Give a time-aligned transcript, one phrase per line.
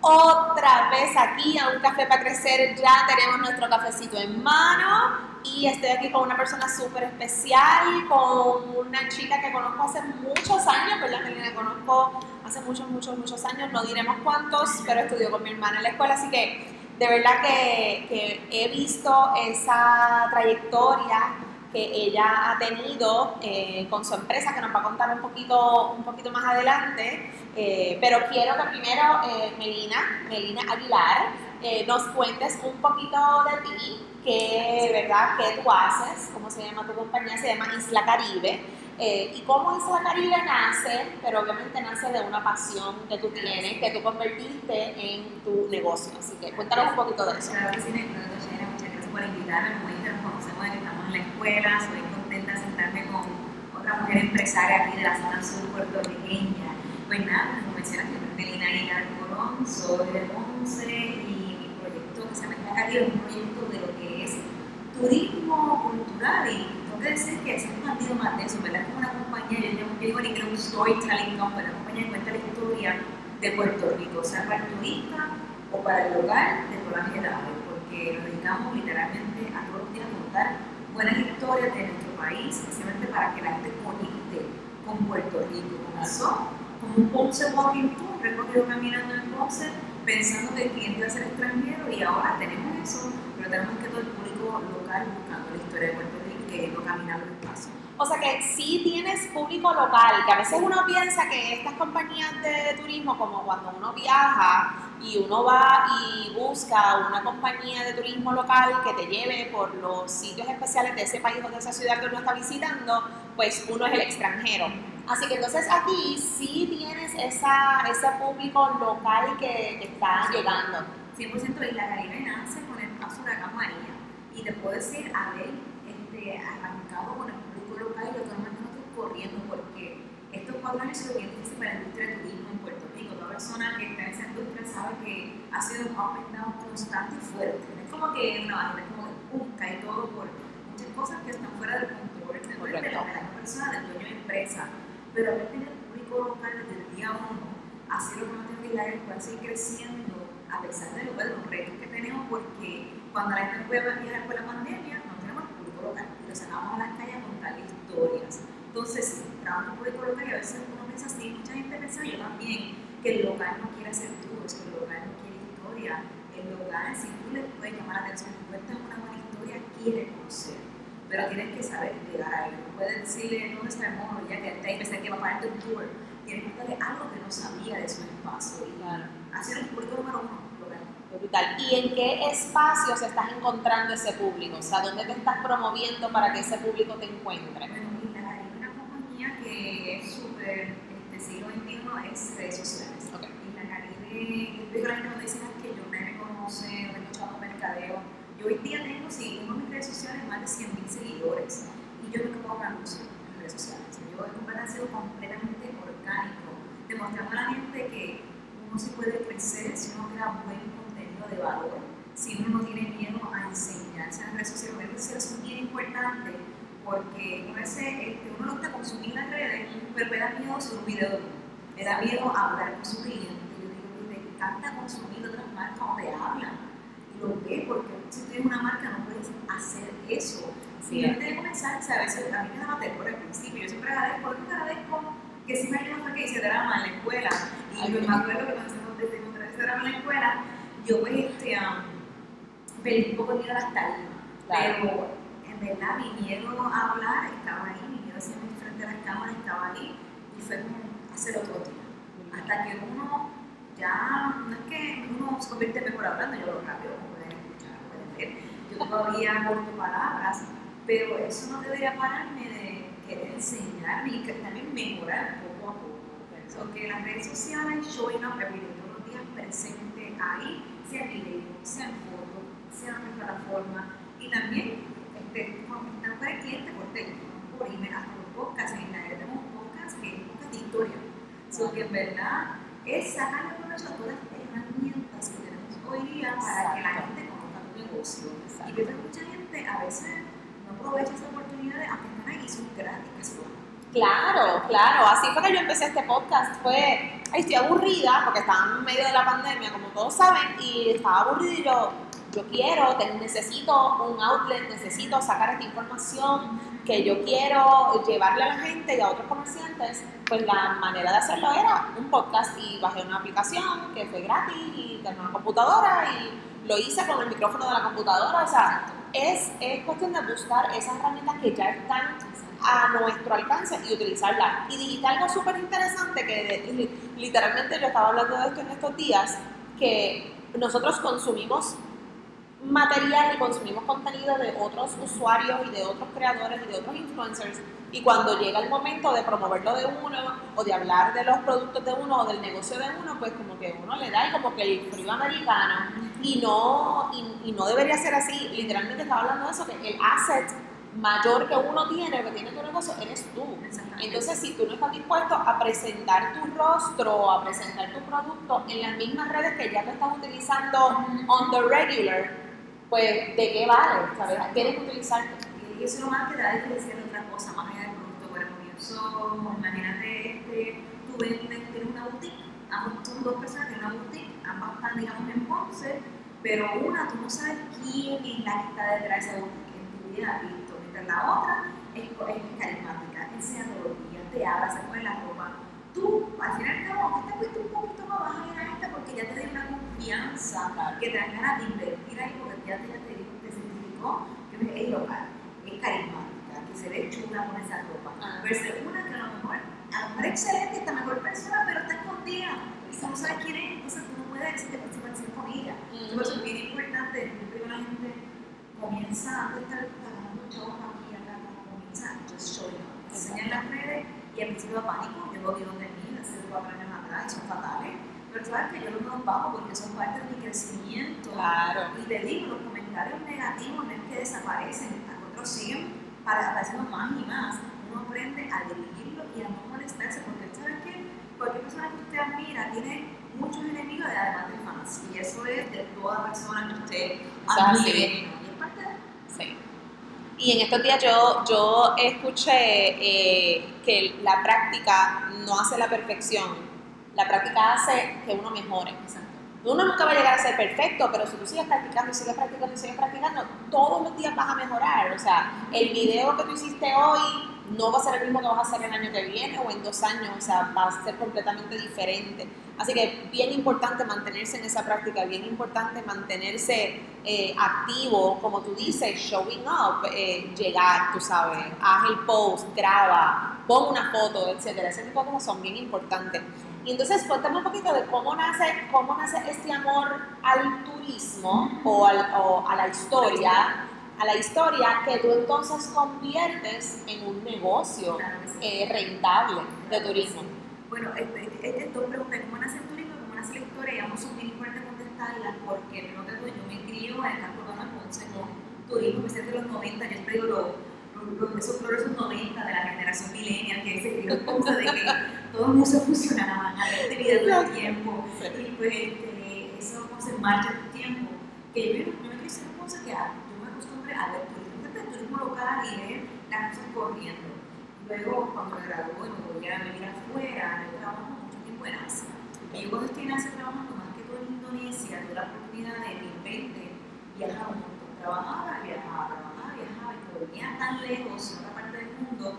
[0.00, 2.76] Otra vez aquí a un café para crecer.
[2.76, 8.86] Ya tenemos nuestro cafecito en mano y estoy aquí con una persona súper especial, con
[8.86, 11.24] una chica que conozco hace muchos años, ¿verdad?
[11.24, 15.50] Que la conozco hace muchos, muchos, muchos años, no diremos cuántos, pero estudió con mi
[15.50, 22.50] hermana en la escuela, así que de verdad que he visto esa trayectoria que ella
[22.50, 26.30] ha tenido eh, con su empresa, que nos va a contar un poquito, un poquito
[26.30, 27.30] más adelante.
[27.56, 31.46] Eh, pero quiero que primero, eh, Melina, Melina Aguilar,
[31.86, 33.18] nos cuentes un poquito
[33.50, 35.36] de ti, qué, ¿verdad?
[35.36, 38.60] qué tú haces, cómo se llama tu compañía, se llama Isla Caribe.
[38.98, 43.90] y cómo Isla Caribe nace, pero obviamente nace de una pasión que tú tienes, que
[43.90, 46.12] tú convertiste en tu negocio.
[46.20, 47.50] Así que cuéntanos un poquito de eso.
[47.50, 50.95] Claro que sí, muchas gracias por invitarme, como nos conocemos que en
[51.46, 53.22] escuela, soy contenta de sentarme con
[53.78, 56.74] otra mujer empresaria aquí de la zona sur puertorriqueña.
[57.06, 62.28] Pues nada, como mencionas, que soy Melina Aguilar Colón, soy de Ponce y mi proyecto
[62.28, 64.36] que se llama Caribe es un proyecto de lo que es
[64.98, 68.80] turismo cultural y tengo que decir que se ha expandido más de eso, ¿verdad?
[68.80, 72.08] Es como una compañía, yo, yo digo ni creo un storytelling company, una compañía que
[72.10, 72.96] cuenta la historia
[73.40, 75.30] de Puerto Rico, o sea, para el turista
[75.70, 79.92] o para el local de todas las edades, porque nos dedicamos literalmente a todos los
[79.94, 80.65] días a contar
[80.96, 84.46] buenas historias de nuestro país, especialmente para que la gente conecte
[84.86, 85.76] con Puerto Rico.
[85.92, 86.48] Comenzó
[86.80, 89.68] como un Ponce Walking Tour, recorrido caminando en Ponce,
[90.06, 93.88] pensando que el cliente iba a ser extranjero y ahora tenemos eso, pero tenemos que
[93.88, 97.85] todo el público local buscando la historia de Puerto Rico y queriendo caminar los espacios.
[97.98, 102.30] O sea que sí tienes público local, que a veces uno piensa que estas compañías
[102.42, 108.32] de turismo, como cuando uno viaja y uno va y busca una compañía de turismo
[108.32, 111.98] local que te lleve por los sitios especiales de ese país o de esa ciudad
[111.98, 113.02] que uno está visitando,
[113.34, 114.66] pues uno es el extranjero.
[115.08, 120.78] Así que entonces aquí sí tienes esa, ese público local que, está llegando.
[121.16, 123.94] 100% la Caribe nace con el paso de la María
[124.34, 125.50] y te puedo decir, a ver,
[125.88, 127.46] este, arrancado con el
[127.78, 129.05] local y lo que no
[129.48, 129.96] porque
[130.32, 133.14] estos cuatro años han sido bien difíciles para la industria de turismo en Puerto Rico.
[133.14, 137.24] Toda persona que está en esa industria sabe que ha sido un down constante y
[137.24, 137.64] fuerte.
[137.84, 140.28] Es como que una bajada, es como que pum, cae todo por
[140.70, 144.68] muchas cosas que están fuera del control de, de, la, persona, del dueño de empresa.
[145.14, 147.56] Pero haber tenido el público local desde el día uno
[147.88, 150.14] ha sido lo que nos ha que pueda seguir creciendo
[150.52, 154.34] a pesar de, de los retos que tenemos porque cuando la gente puede viajar por
[154.34, 156.06] la pandemia, no tenemos el público local.
[156.28, 158.40] Lo sacamos a las calles a contar historias.
[158.76, 162.76] Entonces, trabajo público local y a veces uno piensa así, mucha gente piensa, yo también,
[163.02, 166.04] que el local no quiere hacer tours, que el local no quiere historia.
[166.36, 170.12] El local, si tú le puedes llamar la atención, y cuentas una buena historia, quiere
[170.12, 170.60] conocer.
[171.08, 172.54] Pero tienes que saber llegar a él.
[172.68, 175.20] No puedes decirle dónde está el mono, ya que está ahí, pensar que va a
[175.20, 175.84] pagarte un tour.
[176.26, 178.68] Tienes que contarle algo que no sabía de su espacio.
[178.68, 179.04] Y claro.
[179.40, 180.46] es el público número uno.
[181.16, 181.56] Brutal.
[181.58, 184.58] ¿Y en qué espacios estás encontrando ese público?
[184.58, 187.70] O sea, ¿dónde te estás promoviendo para que ese público te encuentre?
[189.46, 190.74] Que es súper
[191.12, 193.10] este, siglo XXI es redes sociales.
[193.14, 193.30] Okay.
[193.46, 197.02] Y la Caribe, yo digo la gente cuando dicen que yo me conoce, me he
[197.02, 198.02] escuchado mercadeo.
[198.38, 201.66] Yo hoy día tengo, si uno mis redes sociales, más de 100.000 seguidores.
[202.02, 203.86] Y yo nunca puedo anuncios en las redes sociales.
[204.12, 206.50] Yo he sido completamente orgánico,
[206.88, 208.20] demostrando a la gente que
[208.68, 211.78] uno se puede crecer si uno crea buen contenido de valor,
[212.14, 214.76] si uno no tiene miedo a enseñarse en las redes sociales.
[214.76, 216.34] Las redes sociales son bien importantes
[216.86, 220.78] porque a veces este, uno no gusta consumir las redes, pero me da miedo subir
[220.78, 221.18] un video
[221.76, 223.34] me da miedo hablar con su cliente.
[223.60, 226.56] Yo digo, me encanta consumir otras marcas donde hablan.
[227.14, 230.54] Y lo ve, porque si tienes una marca no puedes hacer eso.
[230.80, 233.68] Si yo antes de comenzar, a veces a mí me daba terror al principio, yo
[233.68, 235.00] siempre agradezco, yo agradezco
[235.46, 237.30] que si me ayudan fue que hice drama en la escuela.
[237.74, 240.44] Y yo me acuerdo que cuando se encontré ese drama en la escuela,
[240.86, 243.66] yo pues este, um, perdí un poco de miedo a las.
[244.48, 245.25] Pero en
[245.60, 249.96] verdad mi miedo a hablar estaba ahí, a hacerme frente a las cámaras estaba ahí
[250.38, 250.76] y fue como
[251.14, 252.38] hacer otro día.
[252.38, 253.30] Hasta que uno
[253.78, 257.76] ya, no es que uno se convierte mejor hablando, yo lo rápido, como pueden escuchar,
[257.88, 260.44] pueden ver, yo todavía corto palabras,
[260.86, 265.96] pero eso no debería pararme de querer enseñar y también mejorar poco a poco.
[266.48, 271.08] So, que las redes sociales, up every day, todos los días presente ahí, sea en
[271.08, 272.42] video, sea en foto,
[272.72, 274.95] sea en plataforma, y también
[275.36, 279.44] este, conectar con el cliente por teléfono, por email, hasta por podcast, en internet tenemos
[279.52, 280.96] podcast que es podcast de historia.
[281.50, 286.36] So, que en verdad es sacarle provecho a todas las herramientas que tenemos hoy día
[286.40, 288.30] para que la gente conozca tu negocio.
[288.66, 290.24] Y veo que mucha gente a veces
[290.64, 293.36] no aprovecha esa oportunidad de que están ahí, son gratis.
[293.92, 298.76] Claro, claro, así fue que yo empecé este podcast, fue, ay, estoy aburrida porque estaba
[298.76, 301.92] en medio de la pandemia, como todos saben, y estaba aburrida y yo,
[302.36, 308.58] yo quiero, necesito un outlet, necesito sacar esta información que yo quiero llevarle a la
[308.58, 313.02] gente y a otros comerciantes, pues la manera de hacerlo era un podcast y bajé
[313.02, 317.66] una aplicación que fue gratis y tenía una computadora y lo hice con el micrófono
[317.66, 322.18] de la computadora, o sea, es, es cuestión de buscar esas herramientas que ya están
[322.62, 324.70] a nuestro alcance y utilizarlas.
[324.70, 329.38] Y dijiste algo súper interesante que literalmente yo estaba hablando de esto en estos días,
[329.78, 331.76] que nosotros consumimos
[332.68, 337.60] material y consumimos contenido de otros usuarios y de otros creadores y de otros influencers
[337.92, 340.18] y cuando llega el momento de promoverlo de uno
[340.54, 343.58] o de hablar de los productos de uno o del negocio de uno, pues como
[343.58, 345.92] que uno le da como que el frío americano
[346.22, 347.10] y no,
[347.44, 348.48] y, no debería ser así.
[348.50, 350.50] Literalmente estaba hablando de eso, que el asset
[350.96, 353.46] mayor que uno tiene, que tiene tu negocio, eres tú.
[354.00, 358.64] Entonces, si tú no estás dispuesto a presentar tu rostro o a presentar tu producto
[358.68, 360.86] en las mismas redes que ya te estás utilizando
[361.28, 362.45] on the regular,
[362.90, 364.08] pues ¿de qué vale?
[364.16, 364.38] ¿Sabes?
[364.54, 365.48] Tienes que utilizarte.
[365.78, 368.28] Y eso es lo más que da diferencia de otra cosa, más allá del producto.
[368.28, 373.90] Por ejemplo, imagínate, este, tú vendes, tienes una boutique, ambos son dos personas que tienen
[373.90, 376.00] una boutique, ambas están, digamos, en Ponce,
[376.42, 379.86] pero una, tú no sabes quién es la que está detrás de esa boutique en
[380.00, 380.78] tu vida, visto.
[380.80, 383.66] Mientras la otra es, es carismática, enseña
[384.32, 385.65] te habla, se pone la ropa.
[385.96, 388.90] Tú, al final, como que te fuiste un poquito más, vas a ir a esta
[388.90, 392.76] porque ya te dio una confianza, que te dan ganas de invertir ahí porque ya
[392.76, 395.26] te, ya te, te certificó que es local,
[395.64, 398.12] es carismática, que se ve chula con esa ropa.
[398.20, 398.40] Ah.
[398.44, 401.80] Versus una que a lo mejor, a lo mejor es excelente, está mejor persona, pero
[401.80, 402.52] está escondida.
[402.90, 405.74] Y si no sabes quién es, entonces tú no puedes decirte participación con ella.
[405.92, 406.14] Mm.
[406.14, 408.08] Por eso es bien importante, yo creo que la gente
[408.80, 411.40] comienza a estar pagando chavos aquí, acá,
[411.72, 412.92] comienza just showing up.
[413.08, 414.06] Enseñan las redes
[414.36, 417.48] y al principio pánico, yo lo vi donde mí, hace cuatro años atrás, y son
[417.48, 417.96] fatales
[418.36, 421.30] pero claro que yo no los bajo porque son parte de mi crecimiento.
[421.30, 421.88] Claro.
[421.98, 424.88] Y te digo, los comentarios negativos no es que desaparecen,
[425.32, 427.56] otros siguen para apareciendo más y más.
[427.90, 431.06] Uno aprende a dirigirlo y a no molestarse, porque ¿sabes qué?
[431.38, 433.08] Cualquier persona que usted admira tiene
[433.38, 435.02] muchos enemigos de además de fans.
[435.14, 438.06] Y eso es de toda persona que usted admire.
[438.06, 438.96] Y es parte de
[439.28, 439.56] Sí.
[440.38, 446.56] Y en estos días yo, yo escuché eh, que la práctica no hace la perfección,
[447.14, 448.92] la práctica hace que uno mejore.
[449.66, 452.76] Uno nunca va a llegar a ser perfecto, pero si tú sigues practicando, sigues practicando
[452.76, 455.12] sigues practicando, todos los días vas a mejorar.
[455.12, 458.46] O sea, el video que tú hiciste hoy no va a ser el mismo que
[458.46, 461.04] vas a hacer el año que viene o en dos años, o sea, va a
[461.04, 462.46] ser completamente diferente.
[462.78, 468.72] Así que bien importante mantenerse en esa práctica, bien importante mantenerse eh, activo, como tú
[468.76, 474.90] dices, showing up, eh, llegar, tú sabes, haz el post, graba, pon una foto, etcétera.
[474.90, 476.40] Ese tipo de cosas son bien importantes.
[476.86, 482.06] Y entonces cuéntame un poquito de cómo nace, cómo nace este amor al turismo o,
[482.06, 488.18] al, o a la historia, a la historia que tú entonces conviertes en un negocio
[488.60, 490.42] eh, rentable de turismo.
[490.88, 493.14] Bueno, este, dos preguntas, ¿cómo nace el turismo?
[493.20, 493.94] ¿Cómo nace la historia?
[493.94, 497.40] Y vamos a bien importante contestarla porque no te doy, yo me crío en el
[497.40, 498.48] campo de Ponce con
[498.88, 500.66] turismo, que es de los 90, yo traigo los
[501.58, 505.06] esos flores 90 de la generación millennial que se dio cuenta de que
[505.56, 508.24] todo el mundo funcionaba, había actividad todo el tiempo.
[508.60, 511.32] Y pues este, eso como se marcha el tiempo.
[511.72, 515.12] Que yo, yo me quise una cosa que yo me acostumbré a ver turismo, el
[515.12, 516.20] turismo local y ver
[516.50, 517.48] las cosas corriendo.
[518.06, 522.28] Luego, cuando me gradué, me volví a vivir afuera, yo trabajo mucho tiempo en Asia.
[522.72, 525.96] Y yo cuando estoy en Asia trabajando más que todo en Indonesia, tuve la oportunidad
[526.04, 526.92] de mi 20
[527.38, 528.12] viajar un montón.
[528.20, 532.58] Trabajaba, viajaba, trabajaba venía tan lejos, en otra parte del mundo,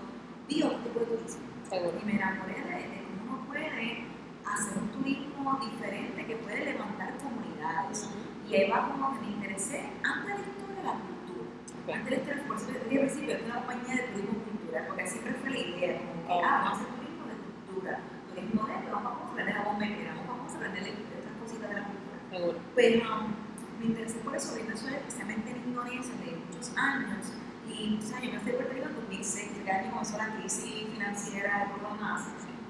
[0.50, 1.57] vi otro tipo de turismo.
[1.70, 4.06] Y me enamoré de, cómo uno puede
[4.46, 8.10] hacer un turismo diferente que puede levantar comunidades.
[8.48, 11.50] Y ahí va como que me interesé antes de la historia de la cultura.
[11.84, 11.94] Ok.
[11.94, 14.84] Antes de estar por eso te dije al principio, es una compañía de turismo cultural,
[14.88, 18.00] porque siempre fue la idea, como que, ah, vamos a hacer turismo de cultura,
[18.32, 21.76] turismo de esto, vamos a aprender a bomba y vamos a aprender otras cositas de
[21.76, 22.18] la cultura.
[22.32, 22.60] Seguro.
[22.76, 23.28] Pero um,
[23.80, 27.37] me interesé por eso, viendo eso especialmente en Indonesia de muchos años.
[27.78, 30.18] Y o sea, yo me fui a Puerto Rico en 2006, que era año comenzó
[30.18, 32.24] la crisis financiera de todo más.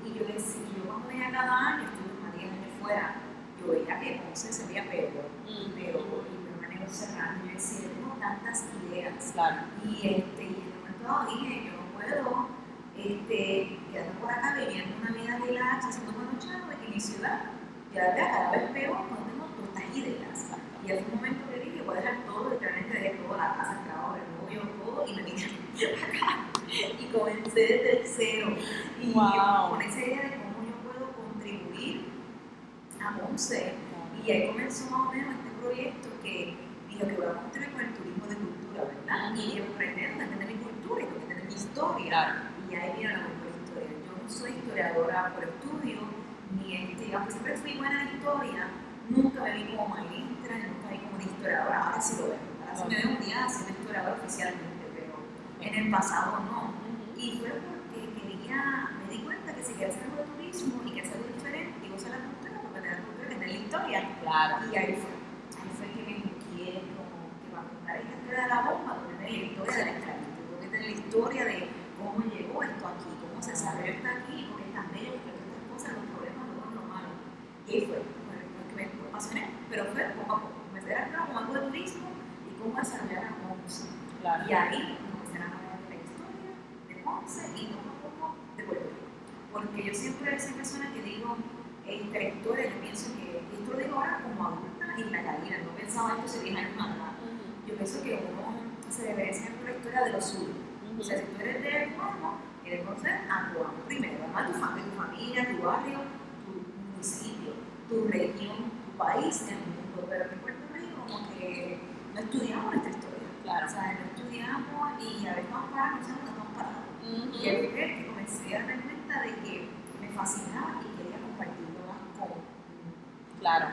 [0.06, 3.16] Y yo decía, yo cuando venía cada año, estuve más de 10 años fuera,
[3.60, 5.72] yo veía que Ponce se veía peor, Mm.
[5.76, 7.38] pero y me cerrado.
[7.44, 9.32] Y yo decía, yo tengo tantas ideas.
[9.34, 9.62] Claro.
[9.86, 12.50] Y, este, y en un momento dado dije, yo no puedo
[12.98, 17.42] este, quedarme por acá viviendo una vida relax, haciendo buenos chavos, en mi ciudad
[17.94, 20.46] ya vea cada vez peor, no tengo todas estas ideas.
[20.86, 23.80] Y en un momento que dije, voy a dejar todo, literalmente dejé toda la casa,
[23.80, 26.46] el trabajo, el novio, todo, y me vine acá.
[27.00, 28.56] Y comencé desde cero.
[29.02, 29.70] Y Wow.
[29.70, 32.06] con esa idea de cómo yo puedo contribuir
[33.02, 33.74] a Ponce.
[34.26, 36.56] Y ahí comenzó más o menos este proyecto que
[36.90, 39.36] dijo que voy a contribuir con el turismo de cultura, ¿verdad?
[39.36, 42.44] Y a entender mi cultura y entender mi historia.
[42.70, 43.90] Y ahí viene la mejor historia.
[44.06, 46.00] Yo no soy historiadora por estudio,
[46.58, 48.68] ni este, digamos, siempre fui buena en historia,
[49.10, 52.38] nunca me vi como maestra, nunca me vi como una historiadora, ahora sí lo veo.
[52.62, 55.14] Ahora sí me veo un día siendo historiadora oficialmente, pero
[55.62, 56.87] en el pasado no.
[57.18, 60.90] Y fue porque quería, me di cuenta que si quería hacer algo de turismo y
[60.90, 63.58] quería hacer algo diferente, y gozar la cultura, porque de la cultura que de la
[63.58, 64.00] historia.
[64.22, 64.56] Claro.
[64.72, 65.14] Y ahí fue,
[65.58, 68.92] ahí fue que me inquié como que va a contar esta historia de la bomba,
[69.02, 71.58] porque es la historia de la esclavitud, porque es la historia de
[71.98, 75.66] cómo llegó esto aquí, cómo se desarrolló esto aquí, porque es tan bello, porque estas
[75.74, 77.10] cosas, los problemas, lo bueno, lo malo.
[77.66, 79.44] Y ahí fue, bueno, fue que me apasioné,
[79.74, 80.58] pero fue poco a poco.
[80.70, 82.08] Me enteré como algo de turismo
[82.46, 83.90] y cómo desarrollar a Ponce.
[84.22, 84.46] Claro.
[84.46, 86.54] Y ahí me comencé a enamorar de la historia
[87.28, 89.04] Ponce y poco a poco de Puerto Rico.
[89.52, 91.36] Porque yo siempre soy persona que digo,
[91.86, 95.24] eh, la historia, yo pienso que, esto lo digo ahora como adulta y en la
[95.24, 97.14] cabina, no pensaba esto hace 10 años atrás.
[97.68, 98.56] Yo pienso que uno
[98.90, 100.56] se debería por la historia de los suyos.
[100.98, 104.54] O sea, si tú eres de Pueblo, quieres conocer a tu amo primero, a tu
[104.54, 106.00] familia, tu familia, tu barrio,
[106.48, 106.52] tu
[106.92, 107.52] municipio,
[107.90, 110.08] tu región, tu país, el mundo.
[110.08, 111.78] Pero en Puerto Rico, como que
[112.14, 113.28] no estudiamos nuestra historia.
[113.44, 113.66] Claro.
[113.66, 116.47] O sea, no estudiamos y a veces vamos parados, no sabemos
[117.04, 119.70] Y ahí fue que comencé a darme cuenta de que
[120.02, 122.30] me fascinaba y quería compartirlo más con.
[123.40, 123.68] Claro.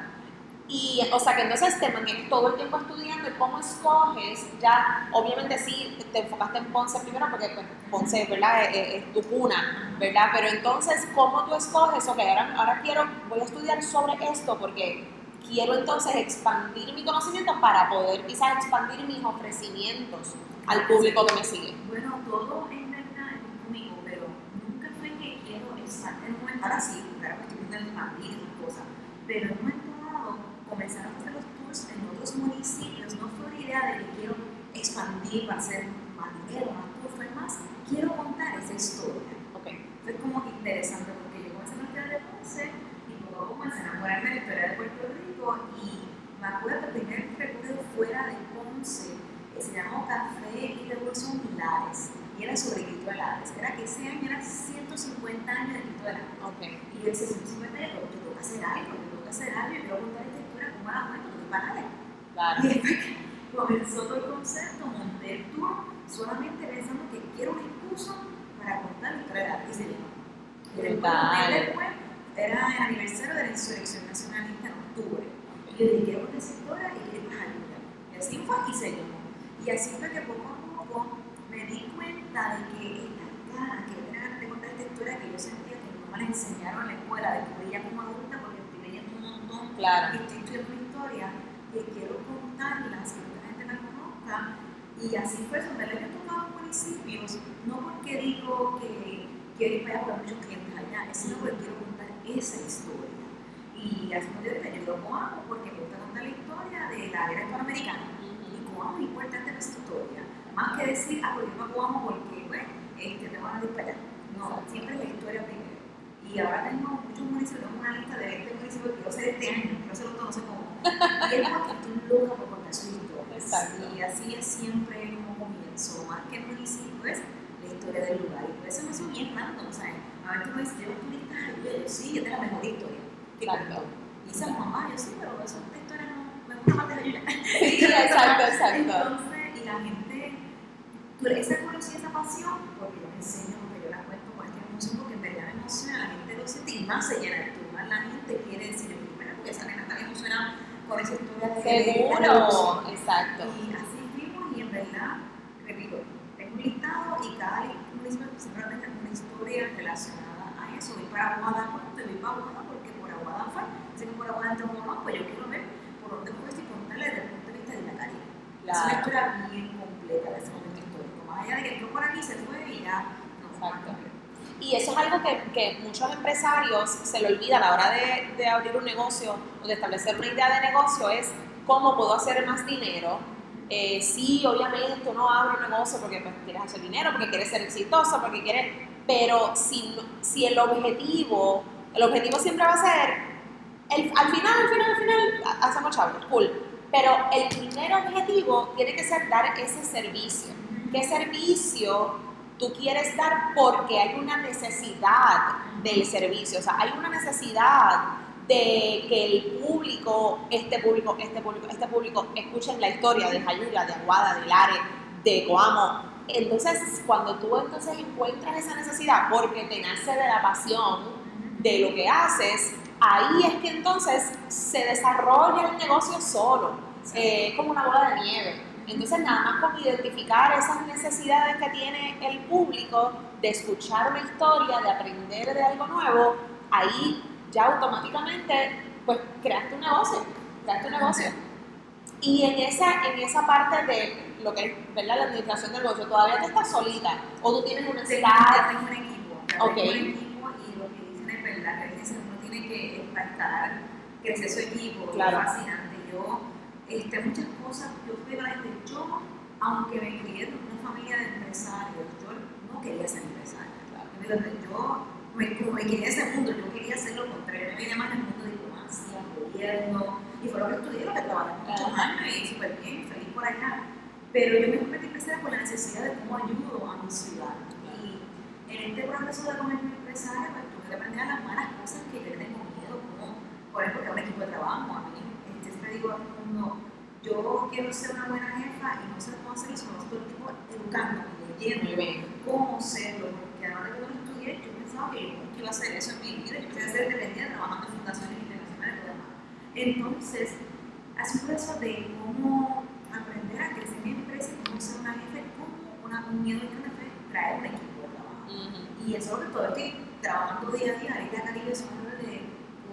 [0.66, 5.10] Y, o sea, que entonces te mantienes todo el tiempo estudiando y cómo escoges, ya,
[5.12, 8.64] obviamente sí, te enfocaste en Ponce primero porque pues, Ponce, ¿verdad?
[8.74, 10.30] Es, es tu cuna, ¿verdad?
[10.32, 12.08] Pero entonces, ¿cómo tú escoges?
[12.08, 15.06] Ok, ahora, ahora quiero, voy a estudiar sobre esto porque
[15.46, 20.34] quiero entonces expandir mi conocimiento para poder quizás expandir mis ofrecimientos
[20.66, 21.74] al público que me sigue.
[21.88, 24.22] Bueno, todo en verdad es conmigo, pero
[24.66, 25.42] nunca fue que
[25.94, 26.28] quiero expandir.
[26.28, 28.84] En un momento, ahora sí, estoy viendo el Madrid y cosas,
[29.26, 33.14] pero en un momento dado comenzaron a hacer los tours en otros municipios.
[33.20, 34.34] No fue una idea de que quiero
[34.74, 35.86] expandir para hacer
[36.16, 37.58] más dinero, más tours, fue más,
[37.88, 39.34] quiero contar esa historia.
[39.54, 39.66] Ok,
[40.02, 42.70] Fue como que interesante porque yo comencé a estudiar de Ponce
[43.08, 46.46] y poco a poco comencé a enamorarme de la historia de Puerto Rico y me
[46.46, 49.14] acuerdo que el primer recorrido fuera de Ponce
[49.54, 53.52] que se llamó Café y Revolución Lares y era sobre Cristo de Lares.
[53.58, 56.12] Era que ese año era 150 años de
[56.58, 56.80] Cristo de Lares.
[56.82, 59.54] ok, Y yo decía, 150 años, yo tengo que hacer algo, yo tengo que hacer
[59.54, 61.30] algo, yo quiero contar esta historia, ¿cómo la cuento?
[61.30, 61.84] Porque para nada.
[62.34, 63.16] claro, Y después que
[63.56, 68.16] comenzó todo el concepto, monté el tour solamente pensando que quiero una excusa
[68.58, 69.96] para contar la historia de se.
[70.76, 71.88] Y después, un después,
[72.36, 75.24] era el aniversario de la insurrección nacionalista en octubre.
[75.66, 77.78] Y yo dije, quiero contar esa historia y quiero más ayuda.
[78.12, 79.18] Y así fue y se llamó.
[79.64, 81.18] Y así fue que poco a poco
[81.50, 85.38] me di cuenta de que estas ganas, que era de contar esta historia que yo
[85.38, 85.73] sentía que no
[86.14, 89.22] me la enseñaron en la escuela, de que veía como adulta porque estoy leyendo un
[89.22, 91.28] montón claro, y estoy estudiando historia
[91.72, 94.56] que quiero contarlas, que otra gente la conozca.
[95.02, 99.26] Y así fue, donde le he tocado municipios, no porque digo que
[99.58, 103.24] quiero ir para allá muchos clientes allá, sino porque quiero contar esa historia.
[103.74, 104.28] Y así
[104.86, 108.00] yo lo hago porque me gusta contar la historia de la guerra hispanoamericana.
[108.22, 110.22] Y Coamo es importante en esta historia.
[110.54, 112.68] Más que decir, ah, pues yo me Coamo porque, bueno,
[112.98, 113.96] este, te van a ir para allá.
[114.38, 115.44] No, siempre la historia.
[116.34, 119.50] Y ahora tengo muchos municipios, tengo una lista de 20 municipios que quiero hacer este
[119.50, 120.64] año, quiero hacerlo todo, no sé cómo.
[121.30, 123.36] Y es porque estoy loca por contar su historia.
[123.38, 123.82] Exacto.
[123.94, 126.04] Y así es siempre como comienzo.
[126.10, 127.22] Más que el municipio es
[127.62, 128.44] la historia del lugar.
[128.50, 129.94] Y por eso me hizo bien random, ¿sabes?
[130.26, 133.02] A ver, tú me dices, llevo turistas allí, yo sí, es de la mejor historia.
[133.38, 133.84] que Exacto.
[134.26, 137.30] Y esa mamá, yo sí, pero eso esta historia no me gusta más de la
[137.30, 138.74] Sí, exacto, exacto.
[138.74, 140.34] Entonces, y la gente,
[141.20, 144.34] tú esa curiosidad, esa pasión, porque yo me enseño, porque yo la cuento
[144.78, 147.96] este porque en verdad me emociona, siente y más se llena de tu más la
[147.96, 150.54] gente quiere decir, primero, porque esa nena bien emocionada
[150.88, 152.94] con esa historia de seguro, revolución".
[152.94, 153.44] exacto.
[153.44, 155.16] Y así fuimos y en verdad
[157.22, 157.62] y cada
[157.96, 160.94] municipio siempre tiene una historia relacionada a eso.
[160.94, 163.62] Voy para Aguada, te voy para Aguada porque por Aguada fue,
[163.98, 165.62] que por Aguada entró más, pues yo quiero ver
[166.02, 168.24] por dónde fue y contarle desde el punto de vista de la Caribe.
[168.66, 171.24] Es una historia bien completa de ese momento histórico.
[171.26, 172.98] Más allá de que entró por aquí, se fue y ya.
[173.40, 174.03] No, Exacto.
[174.60, 178.34] Y eso es algo que, que, muchos empresarios se le olvida a la hora de,
[178.36, 181.32] de, abrir un negocio o de establecer una idea de negocio, es
[181.66, 183.18] cómo puedo hacer más dinero.
[183.68, 187.62] Eh, sí, obviamente uno abre un negocio porque pues, quieres hacer dinero, porque quieres ser
[187.62, 188.72] exitoso, porque quieres...
[189.06, 191.62] Pero si, si el objetivo,
[191.94, 193.14] el objetivo siempre va a ser,
[193.90, 196.50] el, al final, al final, al final, hacemos chavos, cool.
[196.90, 200.54] Pero el primer objetivo tiene que ser dar ese servicio.
[200.90, 202.14] ¿Qué servicio
[202.58, 209.06] tú quieres dar porque hay una necesidad del servicio, o sea, hay una necesidad de
[209.08, 213.92] que el público, este público, este público, este público escuchen la historia de Jayuya, de
[213.94, 214.80] Aguada, de Lare,
[215.24, 216.02] de Coamo.
[216.28, 221.00] Entonces, cuando tú entonces encuentras esa necesidad porque te nace de la pasión
[221.58, 226.72] de lo que haces, ahí es que entonces se desarrolla el negocio solo,
[227.14, 228.73] eh, como una bola de nieve.
[228.86, 234.80] Entonces, nada más con identificar esas necesidades que tiene el público de escuchar una historia,
[234.80, 236.36] de aprender de algo nuevo,
[236.70, 240.24] ahí ya automáticamente pues creaste un negocio,
[240.64, 241.32] creaste un negocio.
[242.20, 245.16] Y en esa, en esa parte de lo que es ¿verdad?
[245.16, 248.68] la administración del negocio, todavía te estás solita o tú tienes un staff.
[248.68, 249.92] Tengo un equipo, okay.
[249.92, 253.72] tengo un equipo y lo que dicen es verdad, que dicen uno tiene que estar,
[254.22, 255.38] crecer su equipo, claro.
[255.38, 255.96] es fascinante.
[256.10, 256.40] Yo,
[256.88, 259.22] este, muchas cosas, yo fui gente, yo,
[259.60, 262.28] aunque me crié en una familia de empresarios, yo
[262.72, 263.72] no quería ser empresaria.
[263.90, 264.44] Claro.
[264.62, 268.18] Yo me, me quería ese mundo, yo quería hacer lo contrario, me veía más en
[268.18, 272.36] el mundo de diplomacia, gobierno, y fue lo que estudié, lo que trabajé muchos años
[272.36, 273.82] y súper bien, feliz por allá.
[274.32, 277.54] Pero yo me convertí empresaria por la necesidad de cómo ayudo a mi ciudad.
[278.68, 282.02] Y en este proceso de convertirme empresaria, pues tuve que aprender a las malas cosas
[282.10, 283.38] que yo tengo miedo, como
[283.72, 284.92] por ejemplo, que un equipo de trabajo.
[284.92, 285.23] A mí,
[285.94, 286.76] digo a todo el mundo,
[287.22, 290.26] yo quiero ser una buena jefa y no sé cómo hacer eso, no todo el
[290.26, 291.24] tiempo educándome,
[291.58, 295.70] leyendo, cómo serlo, porque de que lo estudié, yo pensaba que yo no iba a
[295.70, 299.00] hacer eso en mi vida, yo quería ser dependiente trabajando en fundaciones internacionales
[299.74, 300.14] y demás.
[300.14, 300.54] Entonces,
[301.18, 306.04] hace un proceso de cómo aprender a crecer mi empresa, cómo ser una jefe, cómo
[306.04, 308.44] una, un miedo y una fe, traer un equipo de trabajo.
[308.46, 309.06] Uh -huh.
[309.06, 311.14] Y eso es lo que todo estoy trabajando día a día.
[311.14, 312.43] Ahorita Caribe somos de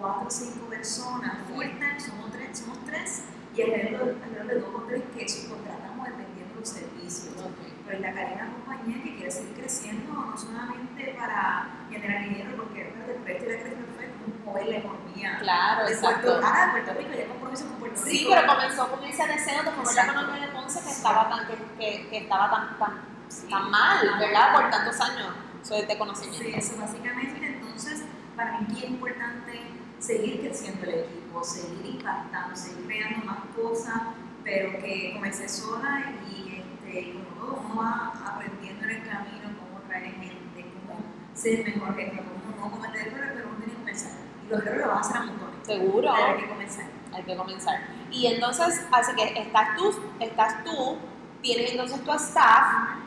[0.02, 3.22] 4 o 5 personas, full time somos tres, somos tres
[3.54, 7.34] y alrededor, alrededor de dos o tres que subcontratamos dependiendo de los servicios.
[7.38, 7.70] Okay.
[7.86, 12.88] Pero en la una compañía que quiere seguir creciendo, no solamente para generar dinero, porque
[12.88, 15.38] el precio y la crecimiento fue como mover la economía.
[15.38, 16.20] Claro, de exacto.
[16.22, 18.10] Puerto, ah, Puerto Rico, ya compromiso con Puerto Rico.
[18.10, 21.46] Sí, pero comenzó con ese deseo de mover la economía de Ponce que estaba tan,
[21.46, 23.46] que, que, que estaba tan, tan, sí.
[23.48, 24.52] tan mal, ¿verdad?
[24.52, 25.28] Por tantos años
[25.62, 26.42] soy de conocimiento.
[26.42, 27.46] Sí, eso básicamente.
[27.46, 29.71] Entonces, para mí es importante
[30.02, 34.02] seguir creciendo el equipo, seguir impactando, seguir creando más cosas,
[34.42, 39.80] pero que comencé sola y este, como todo uno va aprendiendo en el camino cómo
[39.86, 41.00] traer gente, cómo
[41.34, 44.12] ser mejor jefe, cómo no cometer errores, pero uno tiene que comenzar.
[44.44, 45.66] Y los errores los vas a hacer a montones.
[45.66, 46.12] Seguro.
[46.12, 46.84] Pero hay que comenzar.
[47.12, 47.80] Hay que comenzar.
[48.10, 50.98] Y entonces, así que estás tú, estás tú,
[51.42, 52.98] tienes entonces tu staff,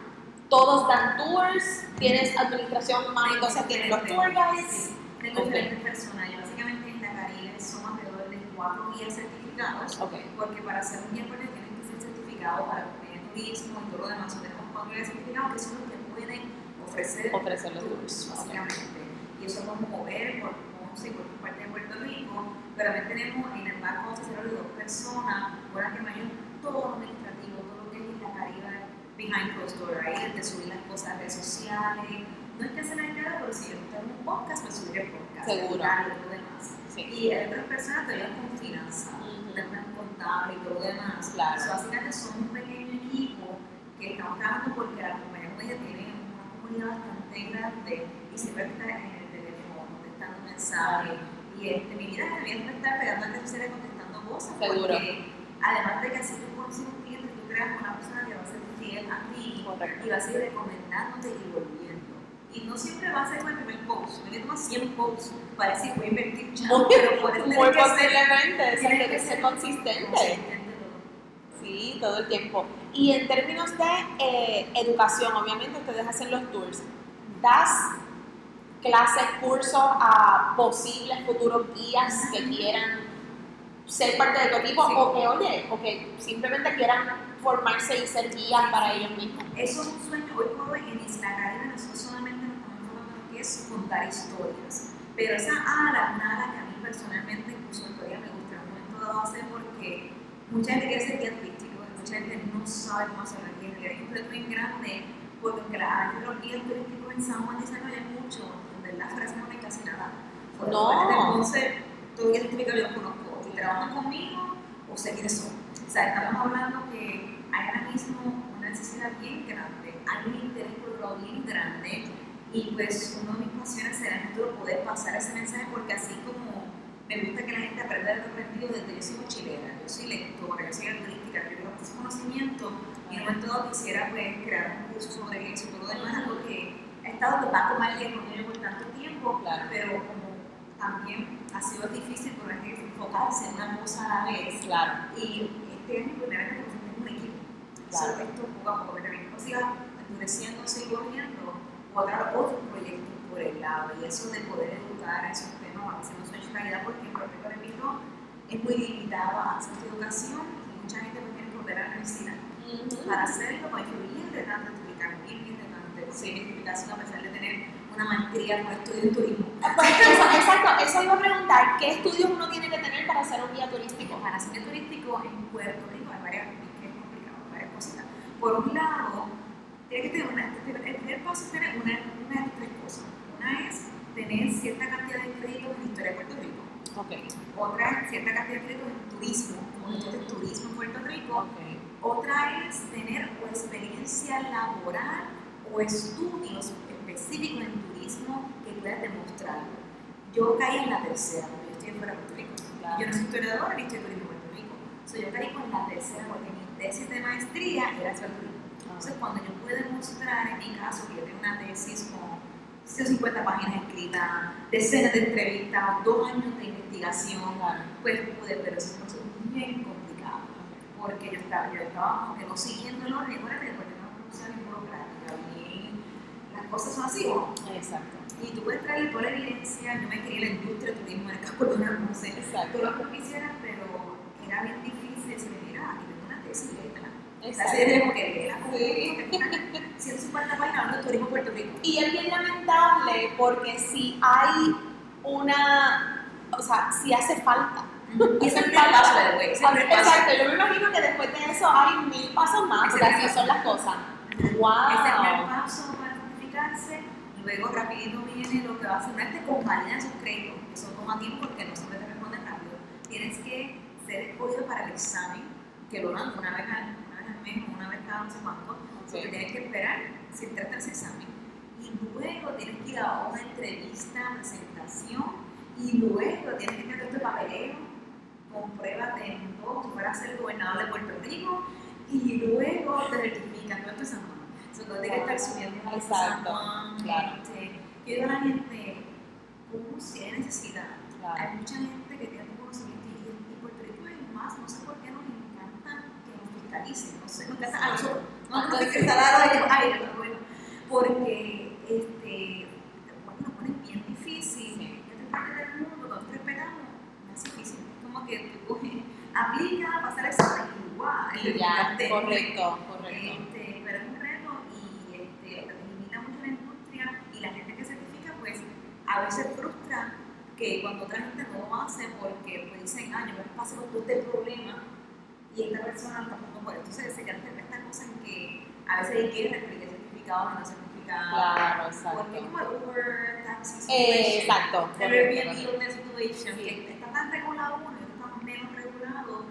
[0.48, 4.72] todos dan tours, tienes administración más, entonces tienes los tour guides.
[4.72, 4.96] Sí.
[5.26, 5.54] Tengo okay.
[5.54, 6.30] diferentes personas.
[6.32, 10.26] Yo básicamente en la Caribe somos alrededor de cuatro guías certificados, okay.
[10.36, 14.08] porque para ser un guía tienes que ser certificado para el turismo y todo lo
[14.08, 14.42] demás.
[14.42, 16.42] Tenemos cuatro guías certificados que son los que pueden
[16.88, 18.74] ofrecer, ofrecer los tours, básicamente.
[18.74, 19.08] Okay.
[19.42, 22.36] Y eso es como mover por Ponce y por parte de Puerto Rico,
[22.76, 26.28] pero también tenemos en el barco de dos personas, una que mayor
[26.62, 28.66] todo lo administrativo, todo lo que es la Caribe
[29.16, 32.26] behind closed door, ahí de subir las cosas a redes sociales.
[32.58, 35.12] No es que se la cara, pero si yo tengo un podcast, me subiré el
[35.12, 35.46] podcast.
[35.46, 35.84] Seguro.
[36.96, 37.02] Sí.
[37.02, 39.96] Y hay otras personas que ayudan con finanzas, uh -huh.
[39.98, 41.32] contable y todo lo demás.
[41.34, 41.62] Claro.
[41.62, 43.60] O sea, básicamente son un pequeño equipo
[44.00, 48.84] que estamos trabajando porque la compañía ella tiene una comunidad bastante grande y siempre está
[48.84, 51.20] en el teléfono contestando mensajes.
[51.60, 54.58] Y este, mi vida también estar pegando a redes sociales contestando cosas.
[54.60, 54.88] Seguro.
[54.88, 55.26] Porque
[55.62, 58.46] además de que así tú conoces un cliente, tú creas una persona que va a
[58.46, 60.06] ser fiel a ti Correcto.
[60.06, 62.16] y va a seguir recomendándote y volviendo.
[62.54, 64.24] Y no siempre va a ser con el primer post.
[64.30, 67.74] Me tomas 100 posts para decir voy a invertir chavo, pero puedes tener Muy que
[67.74, 70.06] ser, posiblemente, tienes que, que ser consistente.
[70.12, 70.66] consistente
[71.62, 72.66] Sí, todo el tiempo.
[72.94, 73.86] Y en términos de
[74.20, 76.84] eh, educación, obviamente ustedes hacen los tours.
[77.42, 77.96] ¿Das
[78.82, 83.00] clases, cursos a posibles futuros guías que quieran
[83.88, 84.94] ser parte de tu equipo Sí.
[84.96, 87.08] o que, oye, o que simplemente quieran
[87.42, 89.44] formarse y ser guías para ellos mismos.
[89.56, 90.26] Eso es un sueño.
[90.38, 94.92] Hoy por hoy en Isla Caribe nosotros solamente nos estamos lo que es contar historias.
[95.16, 98.70] Pero esa ala, una ala que a mí personalmente incluso todavía me gusta en un
[98.70, 100.12] momento dado hacer porque
[100.52, 103.80] mucha gente quiere ser guía turístico, mucha gente no sabe cómo hacer la guía.
[103.80, 105.06] Y hay un reto bien grande
[105.42, 108.44] porque aunque la los guías turísticos en San Juan desarrollan mucho,
[108.76, 110.12] en verdad frase no hay casi nada.
[110.60, 111.02] Por No.
[111.02, 111.76] Entonces,
[112.16, 113.42] todo guía turístico yo los conozco.
[113.48, 114.56] Y trabajan conmigo
[114.92, 115.54] o sé quiénes son.
[115.88, 118.20] O sea, estamos hablando que hay ahora mismo
[118.58, 122.06] una necesidad bien grande, hay un interés por lado bien grande
[122.56, 126.14] y pues una de mis pasiones será en futuro poder pasar ese mensaje porque así
[126.26, 126.64] como
[127.10, 130.08] me gusta que la gente aprenda de lo aprendido desde yo soy mochilera, yo soy
[130.08, 132.72] lectora, yo soy turística, yo que ese conocimiento
[133.12, 135.88] y en un momento dado quisiera pues crear un curso sobre eso y todo lo
[135.90, 139.64] demás, algo que he estado de Paco María conmigo por tanto tiempo, Claro.
[139.70, 140.26] pero como
[140.80, 144.94] también ha sido difícil por la gente enfocarse en una cosa a la vez Claro.
[145.18, 147.34] y este año primera vez que tengo un equipo.
[147.90, 148.06] Claro.
[148.14, 149.74] Solo esto poco a poco, pero equipo siga
[150.10, 151.54] endureciendo, sigue corriendo,
[151.96, 153.92] o dar otros proyectos por el lado.
[154.00, 157.14] Y eso de poder educar a esos temas, a veces no soy calidad porque el
[157.14, 158.00] propio repito,
[158.50, 161.82] es muy limitado a acceso a educación y mucha gente pues tiene que volver a
[161.82, 162.36] la universidad.
[163.08, 165.66] Para hacerlo, pues bien retante certificar, bien, bien.
[166.12, 169.46] Sí, mi certificación a pesar de tener una maestría con estudio en turismo.
[169.60, 173.70] Exacto, eso iba a preguntar, ¿qué estudios uno tiene que tener para ser un guía
[173.70, 174.18] turístico?
[174.20, 178.06] Para ser turístico en Puerto Rico hay varias, es complicado, varias cositas.
[178.40, 179.28] Por un lado,
[179.96, 180.54] tiene que tener una,
[180.90, 183.06] el primer paso es tener una, una de tres cosas.
[183.38, 186.62] Una es tener cierta cantidad de créditos en historia de Puerto Rico.
[186.98, 187.12] Ok.
[187.58, 191.38] Otra es cierta cantidad de créditos en turismo, como de turismo en Puerto Rico.
[191.38, 191.60] Ok.
[192.02, 195.30] Otra es tener o experiencia laboral
[195.72, 199.76] o estudios específicos en turismo que puedas demostrarlo.
[200.34, 202.52] Yo caí en la tercera, porque yo estoy de Puerto Rico.
[202.82, 203.00] Claro.
[203.00, 204.76] Yo no soy historiadora ni estoy en Puerto Rico.
[205.06, 208.55] So, yo caí con la tercera porque mi tesis de maestría era sobre turismo.
[208.96, 212.40] Entonces, cuando yo pude demostrar, en mi caso, que yo tengo una tesis con
[212.86, 214.24] 150 páginas escritas,
[214.72, 217.42] decenas de entrevistas, dos años de investigación,
[218.02, 219.20] pues pude, pero eso fue
[219.52, 220.48] bien complicado,
[220.98, 224.48] porque yo estaba, yo estaba como que no siguiendo el orden, acuérdate, porque no una
[224.48, 226.00] bien burocrática, bien,
[226.56, 227.54] las cosas son así, ¿o?
[227.76, 228.16] Exacto.
[228.42, 231.36] Y tú puedes traer toda la evidencia, yo me en la industria del turismo en
[231.36, 232.34] el campo no sé,
[232.72, 234.16] todo lo que quisieras, pero
[234.48, 236.72] era bien difícil decirle, mira, aquí tengo una tesis,
[237.46, 237.78] Exacto.
[237.78, 239.30] de que léela, como que
[239.98, 241.80] 150 páginas hablando de turismo Puerto Rico.
[241.84, 244.76] Y es bien lamentable porque si hay
[245.24, 247.86] una, o sea, si hace falta.
[248.42, 249.50] Y es el paso del güey.
[249.50, 253.48] Exacto, yo me imagino que después de eso hay mil pasos más, porque así son
[253.48, 253.96] las cosas.
[254.30, 255.48] Ese es el primer ¡Wow!
[255.48, 257.04] paso para certificarse.
[257.44, 260.78] Luego rapidito viene lo que va a hacer una vez te convalidan esos créditos, que
[260.78, 262.72] son como a tiempo porque no siempre te responden rápido.
[263.08, 265.44] Tienes que ser escogido para el examen,
[265.92, 267.05] que lo dan una vez al,
[267.46, 268.78] una vez una cada no sé cuánto.
[269.12, 270.00] Porque tienes que esperar
[270.34, 271.28] si entraste a ese examen.
[271.80, 275.24] Y luego tienes que ir a una entrevista, presentación,
[275.78, 277.76] y luego tienes que tener todo este papeleo
[278.52, 281.66] con pruebas de todo, tú fueras a ser gobernador de Puerto Rico,
[282.10, 285.02] y luego te certifican, esto es San Juan.
[285.02, 287.42] Tienes que estar subiendo a San Juan, claro.
[287.42, 287.72] este,
[288.06, 288.98] yo digo a la gente,
[289.72, 290.88] ¿cómo si hay necesidad?
[291.20, 291.36] Claro.
[291.42, 294.86] Hay mucha gente que tiene tu conocimiento y, y Puerto Rico es más, no sé
[294.86, 299.84] por qué nos encanta que fiscalicen, no sé, nos encanta a nosotros, no nos a
[299.84, 300.36] ellos, pero bueno,
[300.90, 302.68] porque este,
[303.42, 305.04] nos ponen bien difícil, Sí.
[305.08, 306.82] y otra parte del mundo, te respetamos,
[307.28, 308.80] no es difícil, es como que tú
[309.36, 312.10] aplica, pasa el examen y guau, Y ya, certificaste.
[312.10, 313.44] correcto, correcto.
[313.44, 317.84] Este, pero es un reto y este, limita mucho la industria y la gente que
[317.86, 318.62] certifica pues
[319.08, 320.14] a veces frustra
[320.58, 323.86] que cuando otra gente no lo hace porque pues dicen, ah, yo me pasé por
[323.88, 324.78] todo este problema
[325.56, 326.28] y esta persona
[326.64, 326.90] por esto.
[326.90, 329.50] Entonces se quedan estas cosas en que a veces hay que
[329.90, 331.30] certificados y no certificados.
[331.34, 332.52] Claro, Porque es exacto.
[332.52, 334.42] como el Uber taxi Eh, situation.
[334.42, 336.64] exacto, El Airbnb hotel situation, Sí.
[336.66, 339.46] que está tan regulado uno está menos regulado,